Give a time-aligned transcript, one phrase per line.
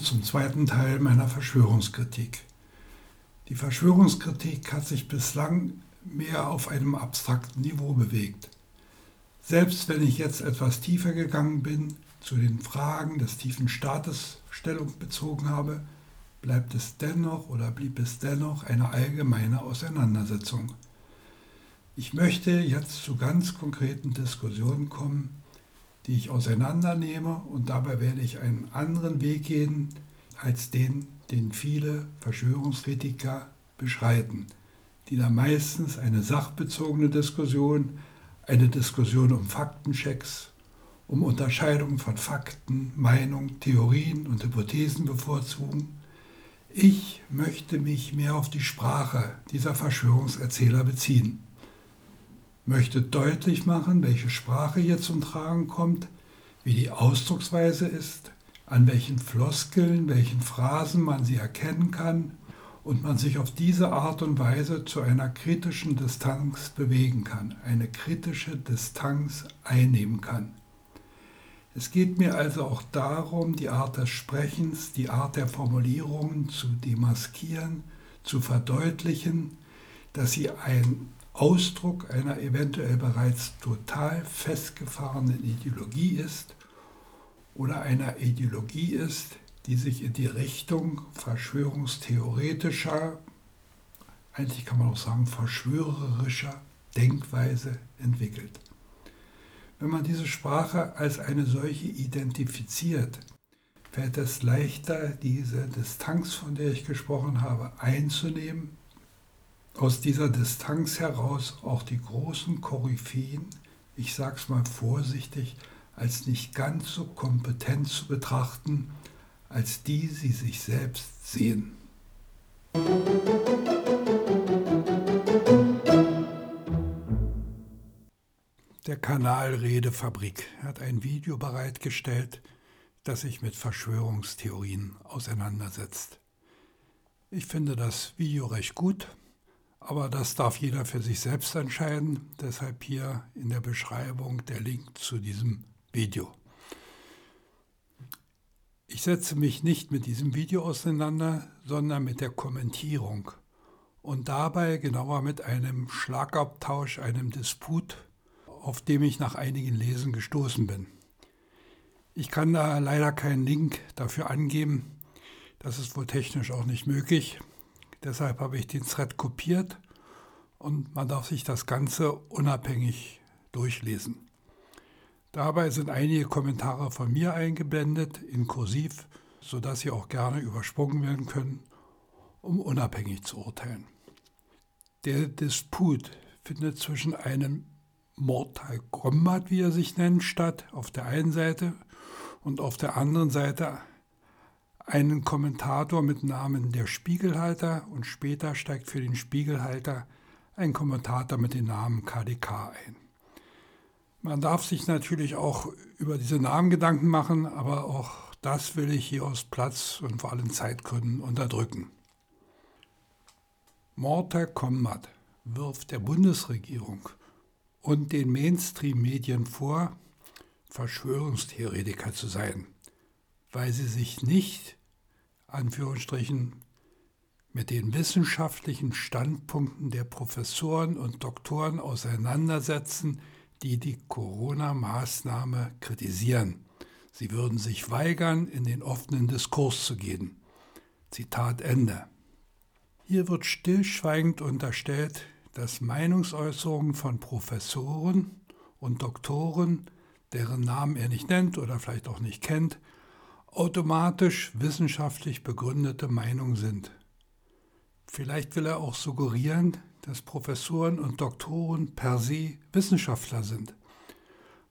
[0.00, 2.40] zum zweiten Teil meiner Verschwörungskritik.
[3.48, 5.74] Die Verschwörungskritik hat sich bislang
[6.04, 8.50] mehr auf einem abstrakten Niveau bewegt.
[9.42, 14.98] Selbst wenn ich jetzt etwas tiefer gegangen bin, zu den Fragen des tiefen Staates Stellung
[14.98, 15.80] bezogen habe,
[16.42, 20.74] bleibt es dennoch oder blieb es dennoch eine allgemeine Auseinandersetzung.
[21.96, 25.37] Ich möchte jetzt zu ganz konkreten Diskussionen kommen,
[26.08, 29.90] die ich auseinandernehme und dabei werde ich einen anderen Weg gehen
[30.42, 34.46] als den, den viele Verschwörungskritiker beschreiten,
[35.08, 37.98] die da meistens eine sachbezogene Diskussion,
[38.46, 40.48] eine Diskussion um Faktenchecks,
[41.08, 45.88] um Unterscheidung von Fakten, Meinung, Theorien und Hypothesen bevorzugen.
[46.70, 51.44] Ich möchte mich mehr auf die Sprache dieser Verschwörungserzähler beziehen
[52.68, 56.06] möchte deutlich machen, welche Sprache hier zum Tragen kommt,
[56.64, 58.30] wie die Ausdrucksweise ist,
[58.66, 62.32] an welchen Floskeln, welchen Phrasen man sie erkennen kann
[62.84, 67.88] und man sich auf diese Art und Weise zu einer kritischen Distanz bewegen kann, eine
[67.88, 70.52] kritische Distanz einnehmen kann.
[71.74, 76.66] Es geht mir also auch darum, die Art des Sprechens, die Art der Formulierungen zu
[76.66, 77.84] demaskieren,
[78.24, 79.56] zu verdeutlichen,
[80.12, 86.56] dass sie ein Ausdruck einer eventuell bereits total festgefahrenen Ideologie ist
[87.54, 89.36] oder einer Ideologie ist,
[89.66, 93.20] die sich in die Richtung verschwörungstheoretischer,
[94.32, 96.60] eigentlich kann man auch sagen verschwörerischer
[96.96, 98.58] Denkweise entwickelt.
[99.78, 103.20] Wenn man diese Sprache als eine solche identifiziert,
[103.92, 108.77] fällt es leichter, diese Distanz, von der ich gesprochen habe, einzunehmen
[109.78, 113.46] aus dieser Distanz heraus auch die großen Koryphäen,
[113.96, 115.56] ich sage es mal vorsichtig,
[115.94, 118.90] als nicht ganz so kompetent zu betrachten,
[119.48, 121.76] als die sie sich selbst sehen.
[128.86, 132.42] Der Kanal Redefabrik hat ein Video bereitgestellt,
[133.04, 136.20] das sich mit Verschwörungstheorien auseinandersetzt.
[137.30, 139.08] Ich finde das Video recht gut
[139.80, 142.30] aber das darf jeder für sich selbst entscheiden.
[142.40, 146.32] Deshalb hier in der Beschreibung der Link zu diesem Video.
[148.86, 153.30] Ich setze mich nicht mit diesem Video auseinander, sondern mit der Kommentierung
[154.02, 157.98] und dabei genauer mit einem Schlagabtausch, einem Disput,
[158.46, 160.86] auf dem ich nach einigen Lesen gestoßen bin.
[162.14, 164.96] Ich kann da leider keinen Link dafür angeben.
[165.58, 167.38] Das ist wohl technisch auch nicht möglich.
[168.04, 169.78] Deshalb habe ich den Thread kopiert
[170.58, 173.20] und man darf sich das Ganze unabhängig
[173.52, 174.28] durchlesen.
[175.32, 179.06] Dabei sind einige Kommentare von mir eingeblendet in Kursiv,
[179.40, 181.60] sodass sie auch gerne übersprungen werden können,
[182.40, 183.86] um unabhängig zu urteilen.
[185.04, 186.10] Der Disput
[186.44, 187.66] findet zwischen einem
[188.16, 191.74] Mortal Kombat, wie er sich nennt, statt, auf der einen Seite
[192.42, 193.78] und auf der anderen Seite
[194.88, 200.06] einen Kommentator mit Namen der Spiegelhalter und später steigt für den Spiegelhalter
[200.56, 202.96] ein Kommentator mit dem Namen KDK ein.
[204.22, 209.06] Man darf sich natürlich auch über diese Namen Gedanken machen, aber auch das will ich
[209.06, 211.90] hier aus Platz und vor allem Zeitgründen unterdrücken.
[213.94, 215.08] Mortal Kombat
[215.44, 217.08] wirft der Bundesregierung
[217.82, 219.96] und den Mainstream-Medien vor,
[220.70, 222.66] Verschwörungstheoretiker zu sein,
[223.52, 224.77] weil sie sich nicht
[225.48, 226.54] Anführungsstrichen,
[227.52, 233.20] mit den wissenschaftlichen Standpunkten der Professoren und Doktoren auseinandersetzen,
[233.62, 236.64] die die Corona-Maßnahme kritisieren.
[237.10, 240.40] Sie würden sich weigern, in den offenen Diskurs zu gehen.
[241.10, 242.06] Zitat Ende.
[243.04, 248.42] Hier wird stillschweigend unterstellt, dass Meinungsäußerungen von Professoren
[248.78, 249.90] und Doktoren,
[250.32, 252.78] deren Namen er nicht nennt oder vielleicht auch nicht kennt,
[253.52, 256.90] automatisch wissenschaftlich begründete Meinung sind.
[258.06, 263.74] Vielleicht will er auch suggerieren, dass Professoren und Doktoren per se Wissenschaftler sind,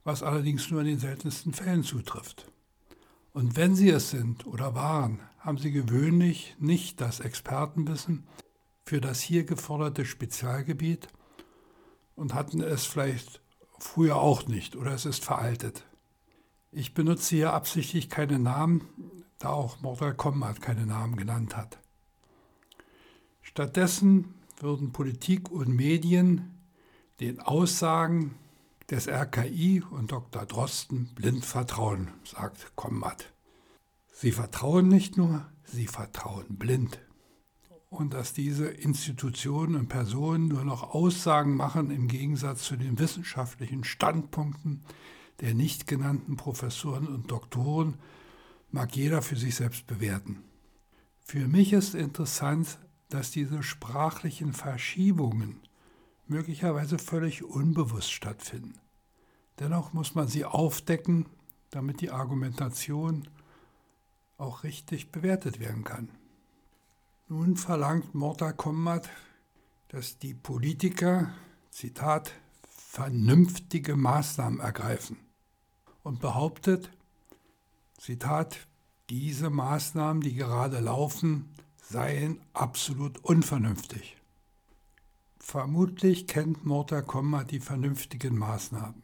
[0.04, 2.52] was allerdings nur in den seltensten Fällen zutrifft.
[3.34, 8.28] Und wenn sie es sind oder waren, haben sie gewöhnlich nicht das Expertenwissen
[8.84, 11.08] für das hier geforderte Spezialgebiet
[12.16, 13.42] und hatten es vielleicht
[13.80, 15.87] früher auch nicht oder es ist veraltet.
[16.72, 18.82] Ich benutze hier absichtlich keine Namen,
[19.40, 21.80] da auch Mortal Kombat keine Namen genannt hat.
[23.42, 26.60] Stattdessen würden Politik und Medien
[27.20, 28.36] den Aussagen
[28.90, 30.46] des RKI und Dr.
[30.46, 33.34] Drosten blind vertrauen, sagt Kombat.
[34.12, 37.00] Sie vertrauen nicht nur, sie vertrauen blind.
[37.90, 43.84] Und dass diese Institutionen und Personen nur noch Aussagen machen im Gegensatz zu den wissenschaftlichen
[43.86, 44.84] Standpunkten
[45.42, 47.96] der nicht genannten Professoren und Doktoren,
[48.72, 50.44] mag jeder für sich selbst bewerten.
[51.22, 52.80] Für mich ist interessant,
[53.10, 55.60] dass diese sprachlichen Verschiebungen
[56.26, 58.80] möglicherweise völlig unbewusst stattfinden.
[59.60, 61.26] Dennoch muss man sie aufdecken,
[61.70, 63.28] damit die Argumentation
[64.38, 66.10] auch richtig bewertet werden kann.
[67.28, 69.10] Nun verlangt Morta Kommat,
[69.90, 71.34] dass die Politiker,
[71.72, 72.34] Zitat,
[72.68, 75.18] vernünftige Maßnahmen ergreifen
[76.08, 76.90] und behauptet,
[77.98, 78.66] Zitat,
[79.10, 84.16] diese Maßnahmen, die gerade laufen, seien absolut unvernünftig.
[85.38, 89.04] Vermutlich kennt Morta Komma die vernünftigen Maßnahmen.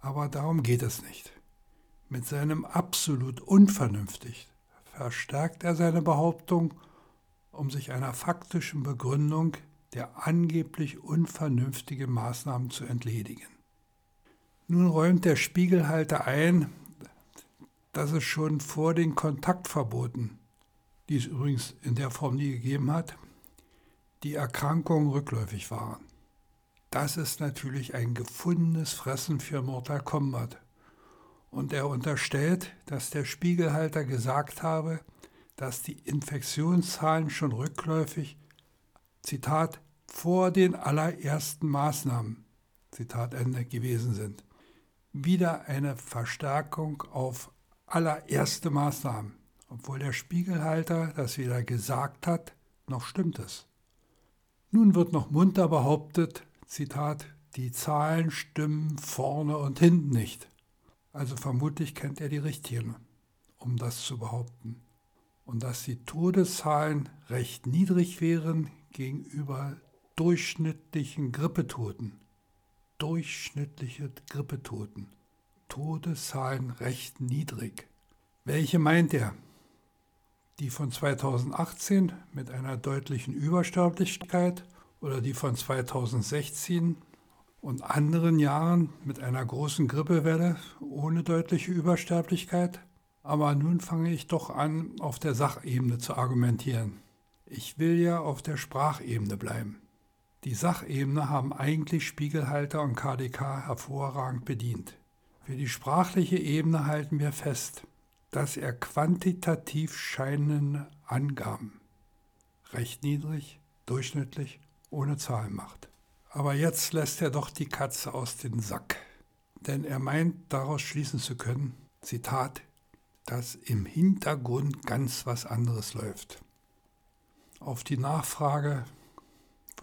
[0.00, 1.32] Aber darum geht es nicht.
[2.08, 4.48] Mit seinem absolut unvernünftig
[4.84, 6.74] verstärkt er seine Behauptung,
[7.50, 9.56] um sich einer faktischen Begründung
[9.94, 13.51] der angeblich unvernünftigen Maßnahmen zu entledigen.
[14.68, 16.72] Nun räumt der Spiegelhalter ein,
[17.92, 20.38] dass es schon vor den Kontaktverboten,
[21.08, 23.16] die es übrigens in der Form nie gegeben hat,
[24.22, 26.04] die Erkrankungen rückläufig waren.
[26.90, 30.58] Das ist natürlich ein gefundenes Fressen für Mortal Kombat.
[31.50, 35.00] Und er unterstellt, dass der Spiegelhalter gesagt habe,
[35.56, 38.38] dass die Infektionszahlen schon rückläufig,
[39.22, 42.44] Zitat, vor den allerersten Maßnahmen,
[42.90, 44.44] Zitat Ende, gewesen sind.
[45.12, 47.50] Wieder eine Verstärkung auf
[47.84, 49.34] allererste Maßnahmen,
[49.68, 52.54] obwohl der Spiegelhalter das weder gesagt hat,
[52.86, 53.66] noch stimmt es.
[54.70, 57.26] Nun wird noch munter behauptet, Zitat,
[57.56, 60.48] die Zahlen stimmen vorne und hinten nicht.
[61.12, 62.94] Also vermutlich kennt er die Richtlinie,
[63.58, 64.80] um das zu behaupten.
[65.44, 69.76] Und dass die Todeszahlen recht niedrig wären gegenüber
[70.16, 72.18] durchschnittlichen Grippetoten.
[73.02, 75.08] Durchschnittliche Grippetoten.
[75.66, 77.88] Todeszahlen recht niedrig.
[78.44, 79.34] Welche meint er?
[80.60, 84.64] Die von 2018 mit einer deutlichen Übersterblichkeit
[85.00, 86.96] oder die von 2016
[87.60, 92.78] und anderen Jahren mit einer großen Grippewelle ohne deutliche Übersterblichkeit?
[93.24, 97.00] Aber nun fange ich doch an, auf der Sachebene zu argumentieren.
[97.46, 99.82] Ich will ja auf der Sprachebene bleiben.
[100.44, 104.98] Die Sachebene haben eigentlich Spiegelhalter und KDK hervorragend bedient.
[105.44, 107.86] Für die sprachliche Ebene halten wir fest,
[108.30, 111.80] dass er quantitativ scheinende Angaben
[112.72, 114.60] recht niedrig, durchschnittlich,
[114.90, 115.88] ohne Zahlen macht.
[116.30, 118.96] Aber jetzt lässt er doch die Katze aus dem Sack,
[119.60, 122.62] denn er meint daraus schließen zu können, Zitat,
[123.26, 126.42] dass im Hintergrund ganz was anderes läuft.
[127.60, 128.84] Auf die Nachfrage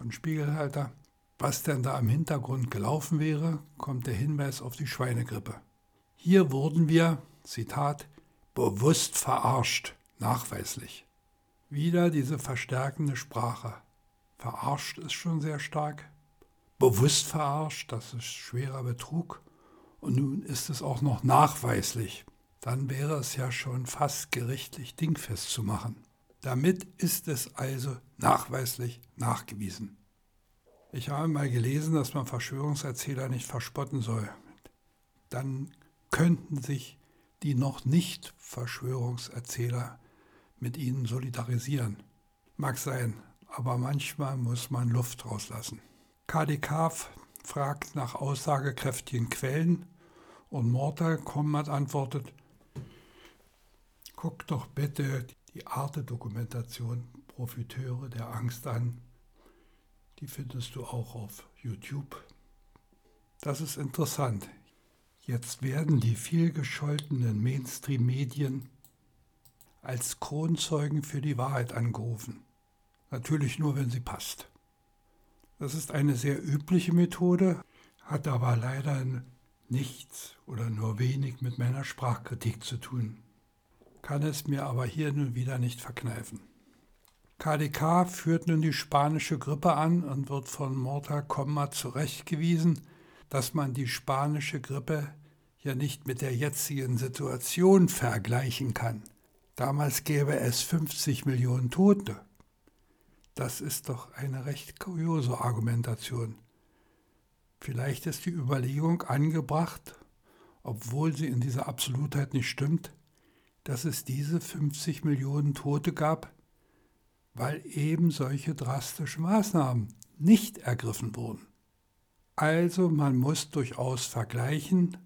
[0.00, 0.92] von Spiegelhalter,
[1.38, 5.60] was denn da im Hintergrund gelaufen wäre, kommt der Hinweis auf die Schweinegrippe.
[6.16, 8.08] Hier wurden wir, Zitat,
[8.54, 11.04] bewusst verarscht, nachweislich.
[11.68, 13.74] Wieder diese verstärkende Sprache.
[14.38, 16.08] Verarscht ist schon sehr stark.
[16.78, 19.42] Bewusst verarscht, das ist schwerer Betrug.
[20.00, 22.24] Und nun ist es auch noch nachweislich.
[22.62, 25.96] Dann wäre es ja schon fast gerichtlich dingfest zu machen.
[26.40, 29.96] Damit ist es also nachweislich nachgewiesen.
[30.92, 34.28] Ich habe mal gelesen, dass man Verschwörungserzähler nicht verspotten soll.
[35.28, 35.70] Dann
[36.10, 36.98] könnten sich
[37.42, 39.98] die noch nicht Verschwörungserzähler
[40.58, 42.02] mit ihnen solidarisieren.
[42.56, 45.80] Mag sein, aber manchmal muss man Luft rauslassen.
[46.26, 46.92] KDK
[47.44, 49.86] fragt nach aussagekräftigen Quellen
[50.50, 52.32] und Mortal Kombat antwortet,
[54.16, 59.00] guck doch bitte die Arte-Dokumentation Profiteure der Angst an
[60.20, 62.22] die findest du auch auf YouTube.
[63.40, 64.48] Das ist interessant.
[65.22, 68.68] Jetzt werden die vielgescholtenen Mainstream-Medien
[69.82, 72.42] als Kronzeugen für die Wahrheit angerufen.
[73.10, 74.50] Natürlich nur, wenn sie passt.
[75.58, 77.62] Das ist eine sehr übliche Methode,
[78.02, 79.22] hat aber leider
[79.68, 83.18] nichts oder nur wenig mit meiner Sprachkritik zu tun.
[84.02, 86.40] Kann es mir aber hier nun wieder nicht verkneifen.
[87.38, 92.80] KDK führt nun die spanische Grippe an und wird von Morta Komma zurechtgewiesen,
[93.30, 95.08] dass man die spanische Grippe
[95.62, 99.02] ja nicht mit der jetzigen Situation vergleichen kann.
[99.56, 102.20] Damals gäbe es 50 Millionen Tote.
[103.34, 106.36] Das ist doch eine recht kuriose Argumentation.
[107.58, 109.94] Vielleicht ist die Überlegung angebracht,
[110.62, 112.92] obwohl sie in dieser Absolutheit nicht stimmt,
[113.64, 116.32] dass es diese 50 Millionen Tote gab,
[117.34, 119.88] weil eben solche drastischen Maßnahmen
[120.18, 121.46] nicht ergriffen wurden.
[122.36, 124.96] Also man muss durchaus vergleichen,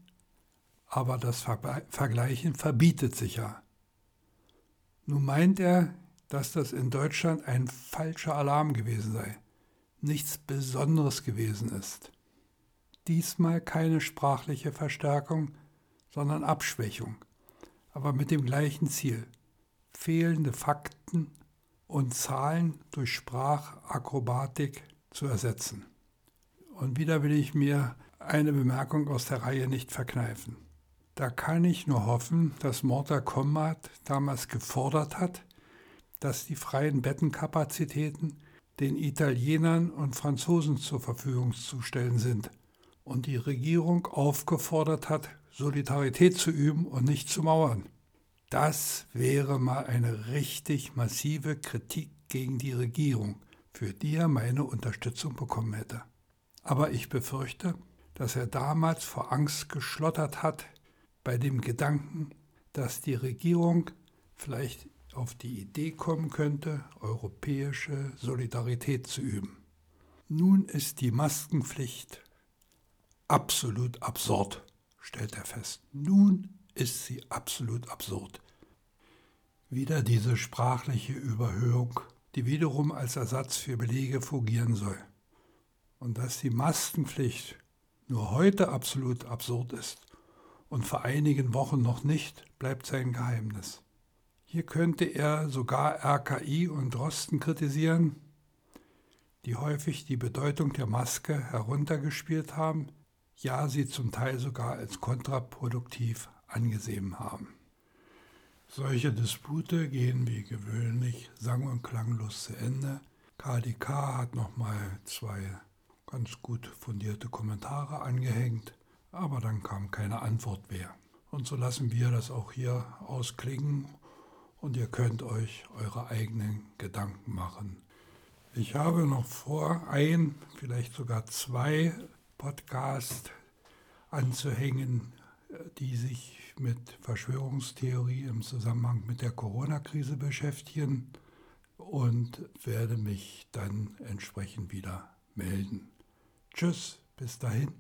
[0.87, 3.63] aber das Vergleichen verbietet sich ja.
[5.07, 5.95] Nun meint er,
[6.29, 9.37] dass das in Deutschland ein falscher Alarm gewesen sei,
[10.01, 12.11] nichts Besonderes gewesen ist.
[13.07, 15.53] Diesmal keine sprachliche Verstärkung,
[16.11, 17.17] sondern Abschwächung,
[17.95, 19.27] aber mit dem gleichen Ziel.
[19.97, 21.31] Fehlende Fakten
[21.87, 25.87] und Zahlen durch Sprachakrobatik zu ersetzen.
[26.75, 30.57] Und wieder will ich mir eine Bemerkung aus der Reihe nicht verkneifen.
[31.15, 35.45] Da kann ich nur hoffen, dass Morta Kommat damals gefordert hat,
[36.19, 38.41] dass die freien Bettenkapazitäten
[38.81, 42.51] den Italienern und Franzosen zur Verfügung zu stellen sind
[43.05, 47.89] und die Regierung aufgefordert hat, Solidarität zu üben und nicht zu mauern.
[48.51, 53.41] Das wäre mal eine richtig massive Kritik gegen die Regierung,
[53.73, 56.03] für die er meine Unterstützung bekommen hätte.
[56.63, 57.77] Aber ich befürchte,
[58.15, 60.67] dass er damals vor Angst geschlottert hat
[61.23, 62.31] bei dem Gedanken,
[62.73, 63.93] dass die Regierung
[64.35, 69.59] vielleicht auf die Idee kommen könnte, europäische Solidarität zu üben.
[70.29, 72.25] Nun ist die Maskenpflicht
[73.29, 74.64] absolut absurd,
[75.05, 75.83] stellt er fest.
[75.93, 78.41] Nun ist sie absolut absurd.
[79.69, 82.01] Wieder diese sprachliche Überhöhung,
[82.35, 84.99] die wiederum als Ersatz für Belege fungieren soll.
[85.99, 87.57] Und dass die Maskenpflicht
[88.09, 90.01] nur heute absolut absurd ist
[90.71, 93.83] und vor einigen Wochen noch nicht, bleibt sein Geheimnis.
[94.45, 98.17] Hier könnte er sogar RKI und Drosten kritisieren,
[99.45, 102.89] die häufig die Bedeutung der Maske heruntergespielt haben,
[103.39, 107.49] ja sie zum Teil sogar als kontraproduktiv angesehen haben.
[108.69, 113.01] Solche Dispute gehen wie gewöhnlich sang- und klanglos zu Ende.
[113.39, 115.59] KDK hat nochmal zwei
[116.07, 118.75] ganz gut fundierte Kommentare angehängt,
[119.13, 120.95] aber dann kam keine Antwort mehr.
[121.31, 123.89] Und so lassen wir das auch hier ausklingen
[124.61, 127.77] und ihr könnt euch eure eigenen Gedanken machen.
[128.55, 131.93] Ich habe noch vor, ein, vielleicht sogar zwei
[132.45, 133.31] Podcasts
[134.11, 135.15] anzuhängen,
[135.79, 141.11] die sich mit Verschwörungstheorie im Zusammenhang mit der Corona-Krise beschäftigen
[141.79, 145.89] und werde mich dann entsprechend wieder melden.
[146.53, 147.73] Tschüss, bis dahin.